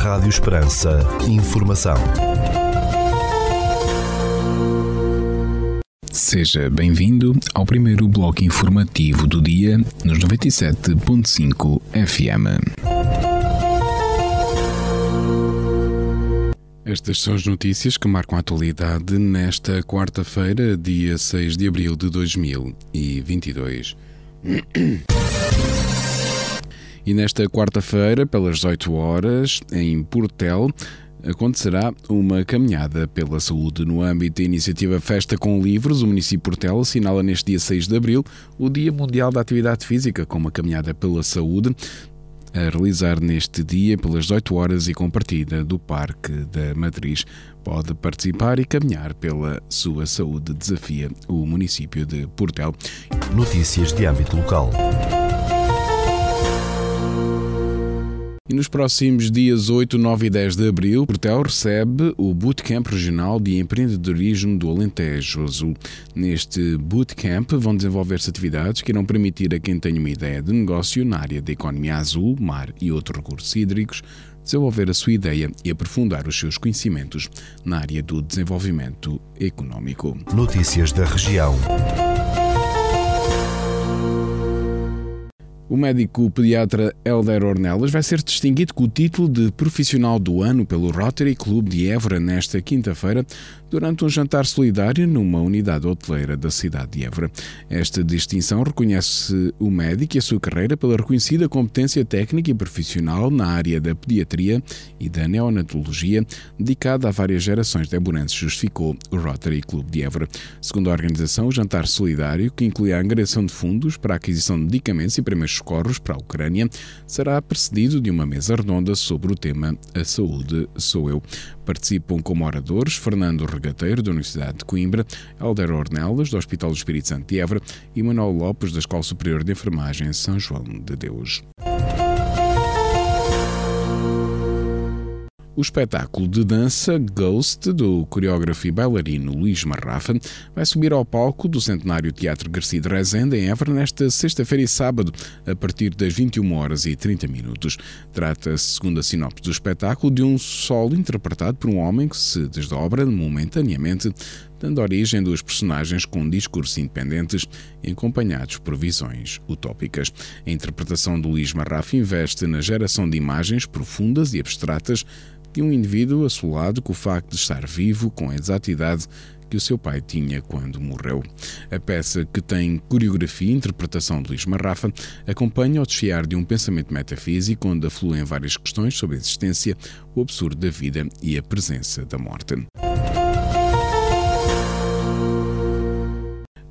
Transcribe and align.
Rádio 0.00 0.30
Esperança. 0.30 0.98
Informação. 1.28 1.94
Seja 6.10 6.70
bem-vindo 6.70 7.38
ao 7.52 7.66
primeiro 7.66 8.08
bloco 8.08 8.42
informativo 8.42 9.26
do 9.26 9.42
dia 9.42 9.76
nos 10.02 10.18
97.5 10.20 11.82
FM. 11.92 12.46
Estas 16.86 17.20
são 17.20 17.34
as 17.34 17.44
notícias 17.44 17.98
que 17.98 18.08
marcam 18.08 18.38
a 18.38 18.40
atualidade 18.40 19.18
nesta 19.18 19.82
quarta-feira, 19.82 20.78
dia 20.78 21.18
6 21.18 21.58
de 21.58 21.68
abril 21.68 21.94
de 21.94 22.08
2022. 22.08 23.94
E 27.04 27.14
nesta 27.14 27.48
quarta-feira, 27.48 28.26
pelas 28.26 28.56
18 28.56 28.92
horas, 28.92 29.60
em 29.72 30.02
Portel, 30.02 30.70
acontecerá 31.24 31.92
uma 32.08 32.44
caminhada 32.44 33.06
pela 33.08 33.40
saúde. 33.40 33.84
No 33.84 34.02
âmbito 34.02 34.40
da 34.40 34.44
iniciativa 34.44 35.00
Festa 35.00 35.36
com 35.36 35.60
Livros, 35.60 36.02
o 36.02 36.06
município 36.06 36.40
Portel 36.40 36.80
assinala 36.80 37.22
neste 37.22 37.46
dia 37.46 37.58
6 37.58 37.88
de 37.88 37.96
abril 37.96 38.24
o 38.58 38.68
Dia 38.68 38.92
Mundial 38.92 39.30
da 39.30 39.40
Atividade 39.40 39.86
Física, 39.86 40.26
com 40.26 40.38
uma 40.38 40.50
caminhada 40.50 40.94
pela 40.94 41.22
saúde 41.22 41.74
a 42.52 42.68
realizar 42.68 43.20
neste 43.20 43.62
dia 43.62 43.96
pelas 43.96 44.24
18 44.24 44.54
horas 44.54 44.88
e 44.88 44.94
com 44.94 45.08
partida 45.08 45.64
do 45.64 45.78
Parque 45.78 46.32
da 46.46 46.74
Matriz. 46.74 47.24
Pode 47.62 47.94
participar 47.94 48.58
e 48.58 48.64
caminhar 48.64 49.14
pela 49.14 49.62
sua 49.68 50.06
saúde, 50.06 50.54
desafia 50.54 51.10
o 51.28 51.46
município 51.46 52.04
de 52.04 52.26
Portel. 52.28 52.74
Notícias 53.34 53.92
de 53.92 54.06
âmbito 54.06 54.36
local. 54.36 54.70
E 58.50 58.52
nos 58.52 58.66
próximos 58.66 59.30
dias 59.30 59.70
8, 59.70 59.96
9 59.96 60.26
e 60.26 60.30
10 60.30 60.56
de 60.56 60.68
abril, 60.68 61.06
Portel 61.06 61.40
recebe 61.40 62.12
o 62.16 62.34
Bootcamp 62.34 62.84
Regional 62.84 63.38
de 63.38 63.60
Empreendedorismo 63.60 64.58
do 64.58 64.68
Alentejo 64.68 65.44
Azul. 65.44 65.76
Neste 66.16 66.76
Bootcamp 66.76 67.52
vão 67.52 67.76
desenvolver-se 67.76 68.28
atividades 68.28 68.82
que 68.82 68.90
irão 68.90 69.04
permitir 69.04 69.54
a 69.54 69.60
quem 69.60 69.78
tenha 69.78 70.00
uma 70.00 70.10
ideia 70.10 70.42
de 70.42 70.52
negócio 70.52 71.04
na 71.04 71.20
área 71.20 71.40
da 71.40 71.52
economia 71.52 71.94
azul, 71.94 72.36
mar 72.40 72.74
e 72.80 72.90
outros 72.90 73.18
recursos 73.18 73.54
hídricos 73.54 74.02
desenvolver 74.42 74.90
a 74.90 74.94
sua 74.94 75.12
ideia 75.12 75.48
e 75.64 75.70
aprofundar 75.70 76.26
os 76.26 76.36
seus 76.36 76.58
conhecimentos 76.58 77.30
na 77.64 77.78
área 77.78 78.02
do 78.02 78.20
desenvolvimento 78.20 79.20
económico. 79.38 80.18
Notícias 80.34 80.90
da 80.90 81.04
região. 81.04 81.54
O 85.70 85.76
médico 85.76 86.28
pediatra 86.32 86.92
Helder 87.04 87.44
Ornelas 87.44 87.92
vai 87.92 88.02
ser 88.02 88.20
distinguido 88.20 88.74
com 88.74 88.82
o 88.82 88.88
título 88.88 89.28
de 89.28 89.52
Profissional 89.52 90.18
do 90.18 90.42
Ano 90.42 90.66
pelo 90.66 90.90
Rotary 90.90 91.36
Club 91.36 91.68
de 91.68 91.88
Évora 91.88 92.18
nesta 92.18 92.60
quinta-feira, 92.60 93.24
durante 93.70 94.04
um 94.04 94.08
jantar 94.08 94.44
solidário 94.44 95.06
numa 95.06 95.40
unidade 95.40 95.86
hoteleira 95.86 96.36
da 96.36 96.50
cidade 96.50 96.98
de 96.98 97.04
Évora. 97.04 97.30
Esta 97.68 98.02
distinção 98.02 98.62
reconhece 98.62 99.54
o 99.58 99.70
médico 99.70 100.16
e 100.16 100.18
a 100.18 100.22
sua 100.22 100.40
carreira 100.40 100.76
pela 100.76 100.96
reconhecida 100.96 101.48
competência 101.48 102.04
técnica 102.04 102.50
e 102.50 102.54
profissional 102.54 103.30
na 103.30 103.46
área 103.46 103.80
da 103.80 103.94
pediatria 103.94 104.62
e 104.98 105.08
da 105.08 105.28
neonatologia, 105.28 106.26
dedicada 106.58 107.08
a 107.08 107.10
várias 107.10 107.42
gerações 107.42 107.88
de 107.88 107.96
ambulantes, 107.96 108.34
justificou 108.34 108.96
o 109.10 109.16
Rotary 109.16 109.62
Club 109.62 109.88
de 109.88 110.02
Évora. 110.02 110.28
Segundo 110.60 110.90
a 110.90 110.92
organização, 110.92 111.46
o 111.46 111.52
jantar 111.52 111.86
solidário, 111.86 112.50
que 112.50 112.64
inclui 112.64 112.92
a 112.92 113.00
angariação 113.00 113.46
de 113.46 113.52
fundos 113.52 113.96
para 113.96 114.14
a 114.14 114.16
aquisição 114.16 114.56
de 114.56 114.64
medicamentos 114.64 115.16
e 115.16 115.22
primeiros 115.22 115.56
socorros 115.56 115.98
para 115.98 116.14
a 116.14 116.18
Ucrânia, 116.18 116.68
será 117.06 117.40
precedido 117.40 118.00
de 118.00 118.10
uma 118.10 118.26
mesa 118.26 118.56
redonda 118.56 118.94
sobre 118.94 119.32
o 119.32 119.36
tema 119.36 119.76
A 119.94 120.04
Saúde 120.04 120.68
Sou 120.76 121.08
Eu. 121.08 121.22
Participam 121.70 122.20
como 122.20 122.44
oradores 122.44 122.96
Fernando 122.96 123.46
Regateiro, 123.46 124.02
da 124.02 124.10
Universidade 124.10 124.58
de 124.58 124.64
Coimbra, 124.64 125.06
Helder 125.40 125.70
Ornelas, 125.70 126.28
do 126.28 126.36
Hospital 126.36 126.70
do 126.70 126.76
Espírito 126.76 127.06
Santo 127.06 127.28
de 127.28 127.38
Évora 127.38 127.60
e 127.94 128.02
Manuel 128.02 128.32
Lopes, 128.32 128.72
da 128.72 128.80
Escola 128.80 129.04
Superior 129.04 129.44
de 129.44 129.52
Enfermagem 129.52 130.12
São 130.12 130.36
João 130.36 130.64
de 130.64 130.96
Deus. 130.96 131.44
O 135.60 135.62
espetáculo 135.62 136.26
de 136.26 136.42
dança 136.42 136.98
Ghost 136.98 137.70
do 137.74 138.06
coreógrafo 138.06 138.66
e 138.66 138.70
bailarino 138.70 139.36
Luís 139.36 139.62
Marrafa 139.62 140.14
vai 140.56 140.64
subir 140.64 140.90
ao 140.90 141.04
palco 141.04 141.46
do 141.46 141.60
Centenário 141.60 142.10
Teatro 142.10 142.48
Garcia 142.48 142.80
de 142.80 142.88
Rezende 142.88 143.36
em 143.36 143.50
Évora 143.50 143.74
nesta 143.74 144.08
sexta-feira 144.08 144.64
e 144.64 144.66
sábado, 144.66 145.12
a 145.46 145.54
partir 145.54 145.94
das 145.94 146.14
21 146.14 146.50
horas 146.54 146.86
e 146.86 146.96
30 146.96 147.28
minutos. 147.28 147.76
Trata-se, 148.10 148.76
segundo 148.76 149.00
a 149.00 149.02
sinopse 149.02 149.42
do 149.42 149.50
espetáculo, 149.50 150.10
de 150.10 150.22
um 150.22 150.38
solo 150.38 150.94
interpretado 150.94 151.58
por 151.58 151.68
um 151.68 151.76
homem 151.76 152.08
que 152.08 152.16
se 152.16 152.48
desdobra 152.48 153.04
momentaneamente 153.04 154.10
dando 154.60 154.80
origem 154.80 155.22
duas 155.22 155.42
personagens 155.42 156.04
com 156.04 156.28
discursos 156.28 156.76
independentes 156.78 157.46
e 157.82 157.90
acompanhados 157.90 158.58
por 158.58 158.76
visões 158.76 159.40
utópicas. 159.48 160.12
A 160.46 160.50
interpretação 160.50 161.20
de 161.20 161.26
Luís 161.26 161.52
Marrafa 161.54 161.96
investe 161.96 162.46
na 162.46 162.60
geração 162.60 163.08
de 163.08 163.16
imagens 163.16 163.66
profundas 163.66 164.34
e 164.34 164.38
abstratas 164.38 165.04
de 165.52 165.62
um 165.62 165.72
indivíduo 165.72 166.24
assolado 166.24 166.80
com 166.80 166.92
o 166.92 166.94
facto 166.94 167.30
de 167.30 167.36
estar 167.36 167.66
vivo 167.66 168.10
com 168.10 168.30
a 168.30 168.34
exatidade 168.34 169.06
que 169.48 169.56
o 169.56 169.60
seu 169.60 169.76
pai 169.76 170.00
tinha 170.00 170.40
quando 170.40 170.80
morreu. 170.80 171.24
A 171.72 171.80
peça, 171.80 172.24
que 172.24 172.40
tem 172.40 172.78
coreografia 172.88 173.50
e 173.50 173.56
interpretação 173.56 174.22
de 174.22 174.28
Luís 174.28 174.46
Marrafa, 174.46 174.92
acompanha 175.26 175.82
o 175.82 175.86
desfiar 175.86 176.24
de 176.24 176.36
um 176.36 176.44
pensamento 176.44 176.94
metafísico 176.94 177.66
onde 177.66 177.88
afluem 177.88 178.22
várias 178.22 178.56
questões 178.56 178.96
sobre 178.96 179.16
a 179.16 179.18
existência, 179.18 179.76
o 180.14 180.20
absurdo 180.22 180.56
da 180.56 180.70
vida 180.70 181.04
e 181.20 181.36
a 181.36 181.42
presença 181.42 182.04
da 182.04 182.16
morte. 182.16 182.54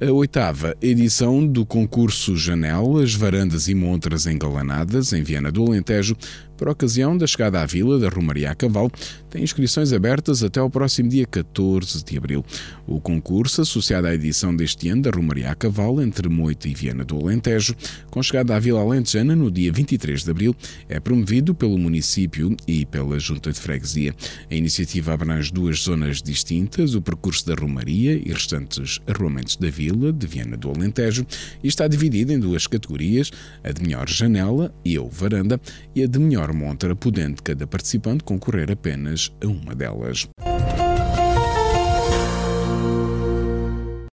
A 0.02 0.10
oitava 0.14 0.78
edição 0.82 1.46
do 1.46 1.66
concurso 1.66 2.38
Janelas, 2.38 3.14
Varandas 3.14 3.68
e 3.68 3.76
Montras 3.76 4.26
Engalanadas, 4.26 5.12
em 5.12 5.24
Viana 5.24 5.52
do 5.52 5.66
Alentejo, 5.66 6.16
por 6.60 6.68
ocasião 6.68 7.18
da 7.18 7.26
chegada 7.26 7.62
à 7.62 7.66
vila 7.66 7.98
da 7.98 8.10
Romaria 8.10 8.52
a 8.52 8.56
Cavalo, 8.56 8.92
tem 9.30 9.42
inscrições 9.42 9.94
abertas 9.94 10.44
até 10.44 10.60
ao 10.60 10.70
próximo 10.70 11.08
dia 11.08 11.26
14 11.26 12.04
de 12.04 12.18
abril. 12.18 12.44
O 12.86 13.00
concurso, 13.00 13.62
associado 13.62 14.08
à 14.08 14.14
edição 14.14 14.54
deste 14.54 14.90
ano 14.90 15.04
da 15.04 15.10
Romaria 15.10 15.52
a 15.52 15.56
Cavalo, 15.56 16.02
entre 16.02 16.28
Moita 16.28 16.68
e 16.68 16.74
Viana 16.74 17.06
do 17.06 17.16
Alentejo, 17.16 17.74
com 18.12 18.22
chegada 18.22 18.58
à 18.58 18.60
Vila 18.60 18.82
Alentejana 18.82 19.38
no 19.38 19.50
dia 19.50 19.72
23 19.72 20.26
de 20.26 20.32
abril, 20.32 20.54
é 20.90 21.00
promovido 21.00 21.56
pelo 21.56 21.78
município 21.78 22.58
e 22.68 22.86
pela 22.86 23.18
Junta 23.20 23.54
de 23.54 23.60
Freguesia. 23.60 24.14
A 24.52 24.54
iniciativa 24.54 25.14
abrange 25.14 25.54
duas 25.54 25.80
zonas 25.80 26.22
distintas, 26.22 26.94
o 26.94 27.02
percurso 27.02 27.46
da 27.48 27.56
Romaria 27.56 28.22
e 28.22 28.34
restantes 28.34 29.00
arruamentos 29.08 29.56
da 29.56 29.70
vila 29.70 30.12
de 30.12 30.28
Viana 30.28 30.58
do 30.58 30.70
Alentejo, 30.70 31.26
e 31.64 31.70
está 31.70 31.88
dividida 31.88 32.34
em 32.34 32.40
duas 32.40 32.68
categorias, 32.68 33.32
a 33.64 33.72
de 33.72 33.82
melhor 33.82 34.10
janela 34.10 34.74
e 34.84 35.00
ou 35.00 35.10
varanda, 35.10 35.58
e 35.96 36.04
a 36.04 36.08
de 36.08 36.20
melhor 36.20 36.49
montra, 36.54 36.96
podendo 36.96 37.42
cada 37.42 37.66
participante 37.68 38.24
concorrer 38.24 38.72
apenas 38.72 39.32
a 39.44 39.48
uma 39.48 39.76
delas. 39.76 40.28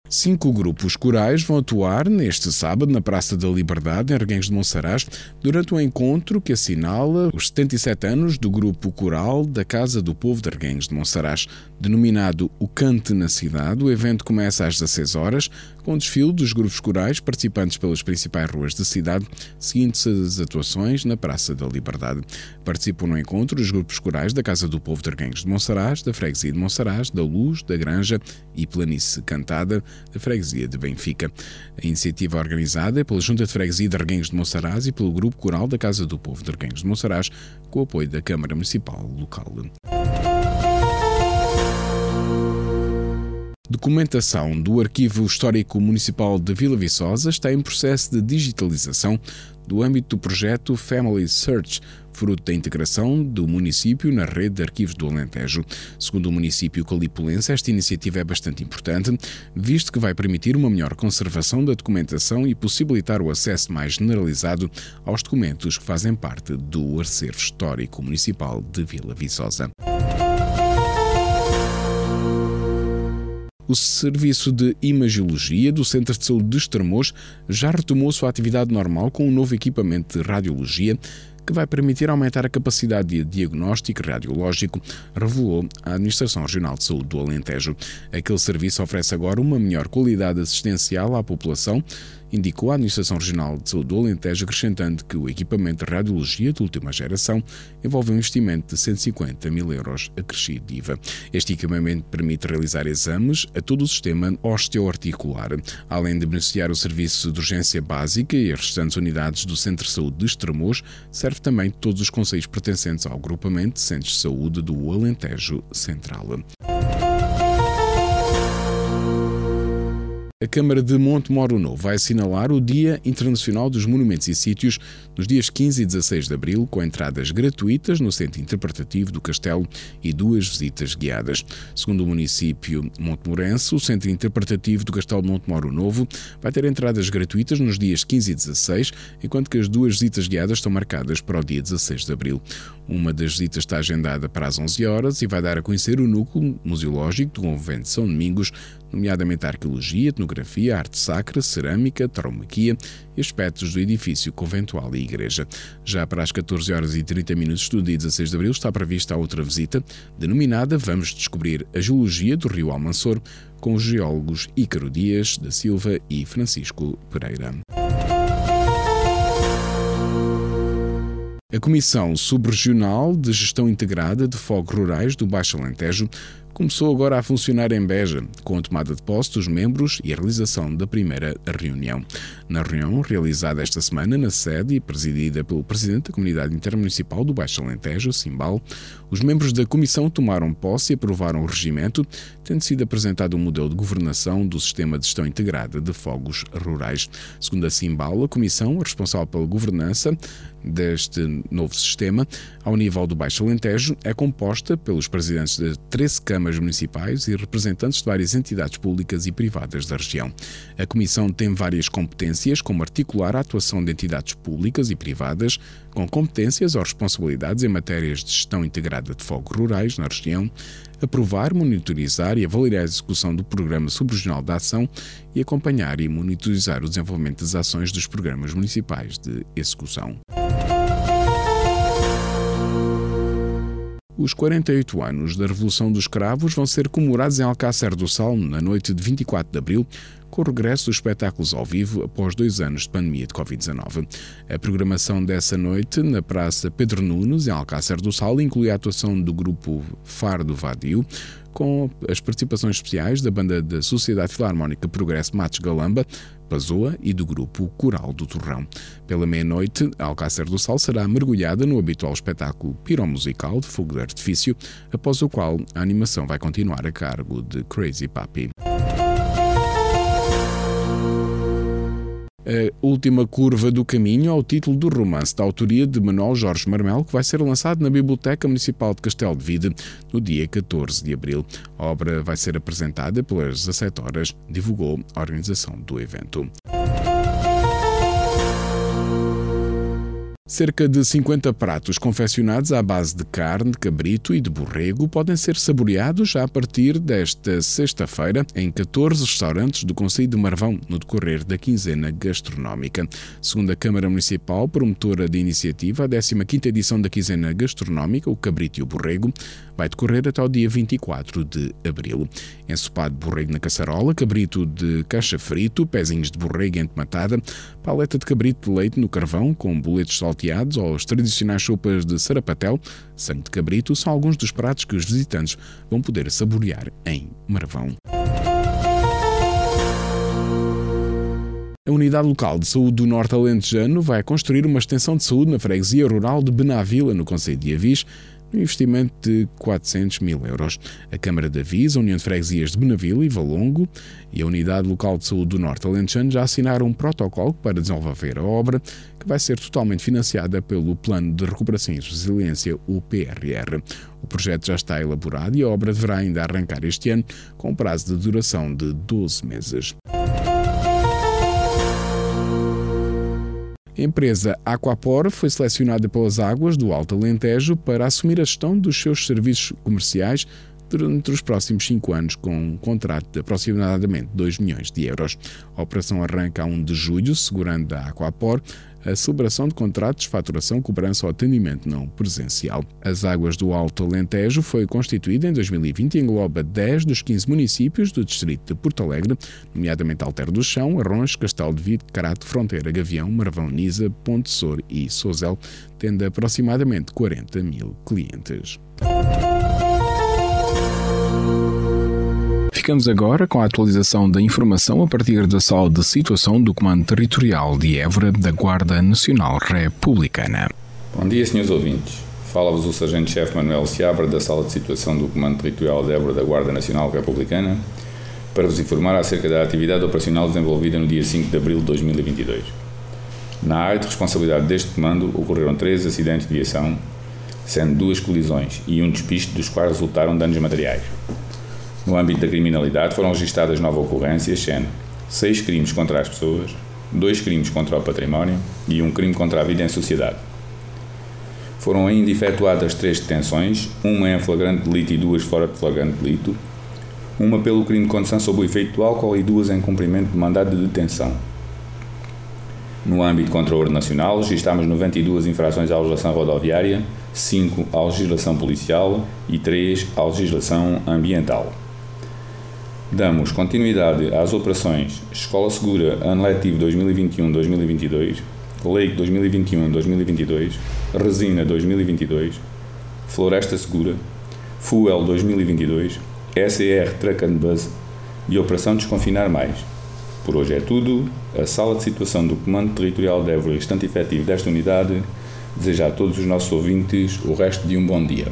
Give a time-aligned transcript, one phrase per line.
[0.08, 5.06] Cinco grupos corais vão atuar neste sábado na Praça da Liberdade, em Arguens de Monsaraz,
[5.42, 10.44] durante um encontro que assinala os 77 anos do grupo coral da Casa do Povo
[10.44, 11.48] de Arguens de Monsaraz.
[11.82, 15.50] Denominado O Cante na Cidade, o evento começa às 16 horas,
[15.84, 19.28] com desfile dos grupos corais participantes pelas principais ruas da cidade,
[19.60, 22.22] seguindo-se as atuações na Praça da Liberdade.
[22.64, 26.14] Participam no encontro os grupos corais da Casa do Povo de Arguens de Monsaraz, da
[26.14, 28.20] Freguesia de Monsaraz, da Luz, da Granja
[28.56, 29.84] e Planície Cantada,
[30.14, 31.32] da Freguesia de Benfica.
[31.82, 35.38] A iniciativa organizada é pela Junta de Freguesia de Arguens de Monsaraz e pelo Grupo
[35.38, 37.30] Coral da Casa do Povo de Arguens de Monsaraz,
[37.70, 39.54] com o apoio da Câmara Municipal local.
[43.68, 49.20] Documentação do Arquivo Histórico Municipal de Vila Viçosa está em processo de digitalização
[49.68, 51.82] do âmbito do projeto Family Search,
[52.16, 55.66] fruto da integração do município na rede de arquivos do Alentejo.
[56.00, 59.18] Segundo o município calipulense, esta iniciativa é bastante importante,
[59.54, 64.72] visto que vai permitir uma melhor conservação da documentação e possibilitar o acesso mais generalizado
[65.04, 69.70] aos documentos que fazem parte do acervo histórico municipal de Vila Viçosa.
[73.68, 77.14] O Serviço de Imagiologia do Centro de Saúde de Estremoz
[77.50, 80.98] já retomou sua atividade normal com um novo equipamento de radiologia
[81.46, 84.82] que vai permitir aumentar a capacidade de diagnóstico radiológico,
[85.16, 87.76] revelou a Administração Regional de Saúde do Alentejo.
[88.12, 91.84] Aquele serviço oferece agora uma melhor qualidade assistencial à população
[92.32, 96.62] indicou a Administração Regional de Saúde do Alentejo, acrescentando que o equipamento de radiologia de
[96.62, 97.44] última geração
[97.84, 101.00] envolve um investimento de 150 mil euros acrescido de IVA.
[101.32, 105.50] Este equipamento permite realizar exames a todo o sistema osteoarticular,
[105.90, 109.92] além de beneficiar o serviço de urgência básica e as restantes unidades do Centro de
[109.92, 114.62] Saúde de Estremoz, serve também todos os conselhos pertencentes ao agrupamento de Centros de Saúde
[114.62, 116.26] do Alentejo Central.
[120.46, 124.78] A Câmara de Montemoro Novo vai assinalar o Dia Internacional dos Monumentos e Sítios
[125.18, 129.68] nos dias 15 e 16 de abril, com entradas gratuitas no Centro Interpretativo do Castelo
[130.04, 131.44] e duas visitas guiadas.
[131.76, 136.08] Segundo o município montemorense, o Centro Interpretativo do Castelo de Montemoro Novo
[136.40, 138.92] vai ter entradas gratuitas nos dias 15 e 16,
[139.24, 142.40] enquanto que as duas visitas guiadas estão marcadas para o dia 16 de abril.
[142.88, 146.08] Uma das visitas está agendada para as 11 horas e vai dar a conhecer o
[146.08, 148.52] núcleo museológico do Convento de São Domingos,
[148.92, 152.78] nomeadamente a arqueologia, etnografia, arte sacra, cerâmica, tauromaquia
[153.18, 155.48] e aspectos do edifício conventual e igreja.
[155.84, 159.16] Já para as 14 horas e 30 minutos do dia 16 de abril está prevista
[159.16, 159.84] outra visita,
[160.18, 163.20] denominada Vamos Descobrir a Geologia do Rio Almansor,
[163.60, 167.56] com os geólogos Ícaro Dias da Silva e Francisco Pereira.
[171.54, 176.10] A Comissão Subregional de Gestão Integrada de Fogos Rurais do Baixo Alentejo
[176.56, 180.16] começou agora a funcionar em Beja, com a tomada de posse dos membros e a
[180.16, 182.02] realização da primeira reunião.
[182.48, 187.34] Na reunião, realizada esta semana na sede e presidida pelo Presidente da Comunidade Intermunicipal do
[187.34, 188.62] Baixo Alentejo, Simbal,
[189.12, 192.06] os membros da Comissão tomaram posse e aprovaram o regimento,
[192.46, 197.10] tendo sido apresentado um modelo de governação do Sistema de Gestão Integrada de Fogos Rurais.
[197.38, 200.18] Segundo a Simbal, a Comissão, responsável pela governança
[200.64, 202.28] deste novo sistema,
[202.64, 207.36] ao nível do Baixo Alentejo, é composta pelos presidentes de 13 câmaras câmaras municipais e
[207.36, 210.32] representantes de várias entidades públicas e privadas da região.
[210.78, 215.60] A Comissão tem várias competências, como articular a atuação de entidades públicas e privadas,
[215.92, 220.52] com competências ou responsabilidades em matérias de gestão integrada de fogos rurais na região,
[221.02, 224.88] aprovar, monitorizar e avaliar a execução do Programa Subregional de Ação
[225.34, 230.20] e acompanhar e monitorizar o desenvolvimento das ações dos programas municipais de execução.
[234.18, 238.62] Os 48 anos da Revolução dos Cravos vão ser comemorados em Alcácer do Sal na
[238.62, 239.86] noite de 24 de abril,
[240.36, 244.06] com o regresso dos espetáculos ao vivo após dois anos de pandemia de Covid-19.
[244.50, 249.20] A programação dessa noite na Praça Pedro Nunes, em Alcácer do Sal, inclui a atuação
[249.20, 251.06] do grupo Fardo Vadio,
[251.54, 256.06] com as participações especiais da banda da Sociedade Filarmónica Progresso Matos Galamba,
[256.50, 258.68] Pazoa e do grupo Coral do Torrão.
[259.08, 264.54] Pela meia-noite, Alcácer do Sal será mergulhada no habitual espetáculo piromusical de fogo de artifício,
[264.92, 268.50] após o qual a animação vai continuar a cargo de Crazy Papi.
[272.56, 277.04] A Última Curva do Caminho ao título do romance da autoria de Manuel Jorge Marmel,
[277.04, 279.76] que vai ser lançado na Biblioteca Municipal de Castelo de Vide
[280.14, 281.46] no dia 14 de abril.
[281.78, 286.50] A obra vai ser apresentada pelas 17 horas, divulgou a organização do evento.
[290.48, 295.36] Cerca de 50 pratos confeccionados à base de carne, de cabrito e de borrego podem
[295.36, 301.00] ser saboreados já a partir desta sexta-feira em 14 restaurantes do Conselho de Marvão, no
[301.00, 303.10] decorrer da quinzena gastronómica.
[303.42, 308.80] Segundo a Câmara Municipal, promotora da iniciativa, a 15ª edição da quinzena gastronómica, o cabrito
[308.80, 309.34] e o borrego,
[309.76, 312.30] vai decorrer até o dia 24 de abril.
[312.70, 317.42] Ensopado de borrego na caçarola, cabrito de caixa frito, pezinhos de borrego entematada,
[317.82, 322.20] paleta de cabrito de leite no carvão com boletos salteados ou as tradicionais sopas de
[322.20, 322.80] sarapatel,
[323.16, 325.58] sangue de cabrito são alguns dos pratos que os visitantes
[325.90, 327.96] vão poder saborear em Marvão.
[331.88, 335.60] A Unidade Local de Saúde do Norte Alentejano vai construir uma extensão de saúde na
[335.60, 338.06] freguesia rural de Benavila, no Conselho de Avis,
[338.54, 340.80] um investimento de 400 mil euros.
[341.12, 343.88] A Câmara da Visa, a União de Freguesias de Benavila e Valongo
[344.32, 348.38] e a Unidade Local de Saúde do Norte Alentejano já assinaram um protocolo para desenvolver
[348.38, 348.80] a obra,
[349.20, 353.82] que vai ser totalmente financiada pelo Plano de Recuperação e Resiliência, o PRR.
[354.22, 357.24] O projeto já está elaborado e a obra deverá ainda arrancar este ano,
[357.58, 359.96] com um prazo de duração de 12 meses.
[363.98, 369.02] A empresa Aquapor foi selecionada pelas águas do Alto Alentejo para assumir a gestão dos
[369.02, 370.46] seus serviços comerciais
[370.90, 375.38] durante os próximos cinco anos, com um contrato de aproximadamente 2 milhões de euros.
[375.78, 378.62] A operação arranca a 1 de julho, segurando a Aquapor
[379.06, 382.84] a celebração de contratos, faturação, cobrança ou atendimento não presencial.
[383.02, 388.12] As Águas do Alto Alentejo foi constituída em 2020 e engloba 10 dos 15 municípios
[388.12, 389.38] do distrito de Porto Alegre,
[389.74, 394.82] nomeadamente Alter do Chão, Arrões, Castelo de Vide, Carato, Fronteira, Gavião, Marvão, Nisa, Ponte Sor
[394.90, 395.58] e Sozel,
[396.00, 398.80] tendo aproximadamente 40 mil clientes.
[402.86, 407.04] Ficamos agora com a atualização da informação a partir da sala de situação do Comando
[407.04, 410.70] Territorial de Évora da Guarda Nacional Republicana.
[411.18, 412.20] Bom dia, senhores ouvintes.
[412.54, 416.44] Fala-vos o Sargento-Chefe Manuel Seabra da sala de situação do Comando Territorial de Évora da
[416.44, 417.76] Guarda Nacional Republicana
[418.54, 422.66] para vos informar acerca da atividade operacional desenvolvida no dia 5 de abril de 2022.
[423.64, 426.96] Na área de responsabilidade deste comando ocorreram três acidentes de viação,
[427.66, 431.02] sendo duas colisões e um despiste dos quais resultaram danos materiais.
[432.06, 434.86] No âmbito da criminalidade foram registadas nove ocorrências, sendo
[435.28, 436.76] seis crimes contra as pessoas,
[437.12, 440.36] dois crimes contra o património e um crime contra a vida em sociedade.
[441.80, 446.56] Foram ainda efetuadas três detenções, uma em flagrante delito e duas fora de flagrante delito,
[447.40, 450.38] uma pelo crime de condução sob o efeito do álcool e duas em cumprimento de
[450.38, 451.34] mandado de detenção.
[453.06, 458.56] No âmbito contra o ordem nacional, registámos 92 infrações à legislação rodoviária, 5 à legislação
[458.56, 461.72] policial e 3 à legislação ambiental.
[463.16, 468.40] Damos continuidade às operações Escola Segura Ano Letivo 2021-2022,
[468.84, 470.74] Lake 2021-2022,
[471.14, 472.60] Resina 2022,
[473.26, 474.16] Floresta Segura,
[474.82, 476.20] Fuel 2022,
[476.68, 477.88] SER Truck and Bus
[478.50, 479.78] e Operação Desconfinar Mais.
[480.44, 481.30] Por hoje é tudo.
[481.58, 485.24] A sala de situação do Comando Territorial de Évora, estante efetivo desta unidade,
[485.74, 488.52] deseja a todos os nossos ouvintes o resto de um bom dia.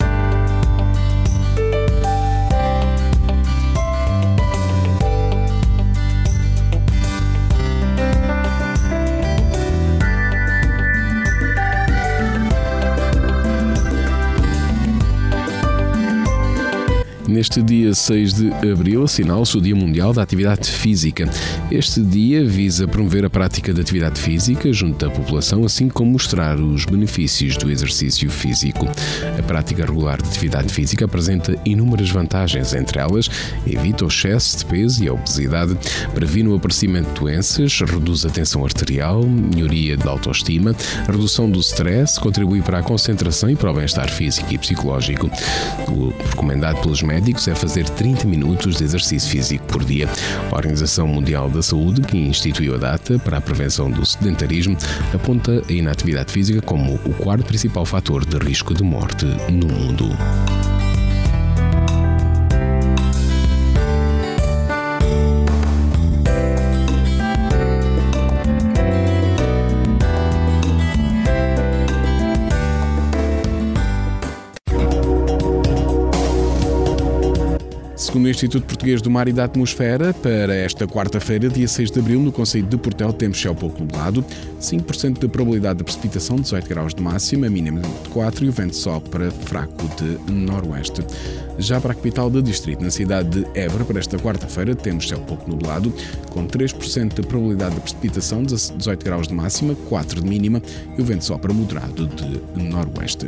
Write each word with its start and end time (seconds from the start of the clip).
Neste 17.31 17.61
dia 17.61 17.93
6 17.93 18.33
de 18.33 18.51
abril 18.69 19.03
assinala-se 19.03 19.57
o 19.57 19.61
Dia 19.61 19.73
Mundial 19.73 20.11
da 20.11 20.21
Atividade 20.21 20.69
Física. 20.69 21.29
Este 21.71 22.01
dia 22.01 22.45
visa 22.45 22.85
promover 22.85 23.23
a 23.23 23.29
prática 23.29 23.73
de 23.73 23.79
atividade 23.79 24.19
física 24.19 24.73
junto 24.73 25.05
da 25.05 25.09
população, 25.09 25.63
assim 25.63 25.87
como 25.87 26.11
mostrar 26.11 26.59
os 26.59 26.83
benefícios 26.83 27.55
do 27.55 27.71
exercício 27.71 28.29
físico. 28.29 28.85
A 29.39 29.43
prática 29.43 29.85
regular 29.85 30.21
de 30.21 30.27
atividade 30.27 30.73
física 30.73 31.05
apresenta 31.05 31.57
inúmeras 31.63 32.09
vantagens, 32.09 32.73
entre 32.73 32.99
elas, 32.99 33.29
evita 33.65 34.03
o 34.03 34.09
excesso 34.09 34.57
de 34.57 34.65
peso 34.65 35.01
e 35.01 35.07
a 35.07 35.13
obesidade, 35.13 35.77
previne 36.13 36.49
o 36.49 36.55
aparecimento 36.55 37.13
de 37.13 37.19
doenças, 37.21 37.79
reduz 37.79 38.25
a 38.25 38.29
tensão 38.29 38.65
arterial, 38.65 39.23
melhoria 39.23 39.95
da 39.95 40.09
autoestima, 40.09 40.75
redução 41.07 41.49
do 41.49 41.61
stress, 41.61 42.19
contribui 42.19 42.61
para 42.61 42.79
a 42.79 42.83
concentração 42.83 43.49
e 43.49 43.55
para 43.55 43.71
o 43.71 43.73
bem-estar 43.73 44.11
físico 44.11 44.53
e 44.53 44.57
psicológico. 44.57 45.31
O 45.87 46.13
recomendado 46.29 46.81
pelos 46.81 47.01
médicos 47.01 47.20
médicos 47.21 47.47
é 47.47 47.53
fazer 47.53 47.87
30 47.87 48.25
minutos 48.25 48.77
de 48.77 48.83
exercício 48.83 49.29
físico 49.29 49.63
por 49.67 49.83
dia. 49.85 50.09
A 50.51 50.55
Organização 50.55 51.07
Mundial 51.07 51.49
da 51.51 51.61
Saúde, 51.61 52.01
que 52.01 52.17
instituiu 52.17 52.73
a 52.73 52.77
data 52.77 53.19
para 53.19 53.37
a 53.37 53.41
prevenção 53.41 53.91
do 53.91 54.03
sedentarismo, 54.03 54.75
aponta 55.13 55.61
a 55.69 55.71
inatividade 55.71 56.31
física 56.31 56.61
como 56.63 56.95
o 56.95 57.13
quarto 57.13 57.45
principal 57.45 57.85
fator 57.85 58.25
de 58.25 58.37
risco 58.37 58.73
de 58.73 58.83
morte 58.83 59.25
no 59.51 59.67
mundo. 59.67 60.09
Segundo 78.11 78.25
o 78.25 78.29
Instituto 78.29 78.65
Português 78.65 79.01
do 79.01 79.09
Mar 79.09 79.29
e 79.29 79.31
da 79.31 79.45
Atmosfera, 79.45 80.13
para 80.13 80.53
esta 80.53 80.85
quarta-feira, 80.85 81.47
dia 81.47 81.65
6 81.65 81.91
de 81.91 81.99
abril, 82.01 82.19
no 82.19 82.29
Conselho 82.29 82.67
de 82.67 82.75
Portel, 82.75 83.13
temos 83.13 83.41
céu 83.41 83.55
pouco 83.55 83.79
nublado, 83.79 84.21
5% 84.59 85.17
de 85.17 85.29
probabilidade 85.29 85.77
de 85.77 85.85
precipitação, 85.85 86.35
18 86.35 86.67
graus 86.67 86.93
de 86.93 87.01
máxima, 87.01 87.49
mínima 87.49 87.79
de 87.79 88.09
4 88.09 88.43
e 88.43 88.49
o 88.49 88.51
vento 88.51 88.75
sopra 88.75 89.31
fraco 89.31 89.87
de 89.95 90.29
noroeste. 90.29 91.05
Já 91.57 91.79
para 91.79 91.93
a 91.93 91.95
capital 91.95 92.29
do 92.29 92.43
distrito, 92.43 92.83
na 92.83 92.91
cidade 92.91 93.29
de 93.29 93.47
Évora, 93.57 93.85
para 93.85 93.99
esta 93.99 94.17
quarta-feira, 94.19 94.75
temos 94.75 95.07
céu 95.07 95.19
pouco 95.19 95.49
nublado, 95.49 95.93
com 96.31 96.45
3% 96.45 97.13
de 97.13 97.21
probabilidade 97.21 97.75
de 97.75 97.79
precipitação, 97.79 98.43
18 98.43 99.05
graus 99.05 99.29
de 99.29 99.33
máxima, 99.33 99.73
4 99.87 100.21
de 100.21 100.27
mínima 100.27 100.61
e 100.97 101.01
o 101.01 101.05
vento 101.05 101.23
sopra 101.23 101.53
moderado 101.53 102.07
de 102.07 102.61
noroeste. 102.61 103.27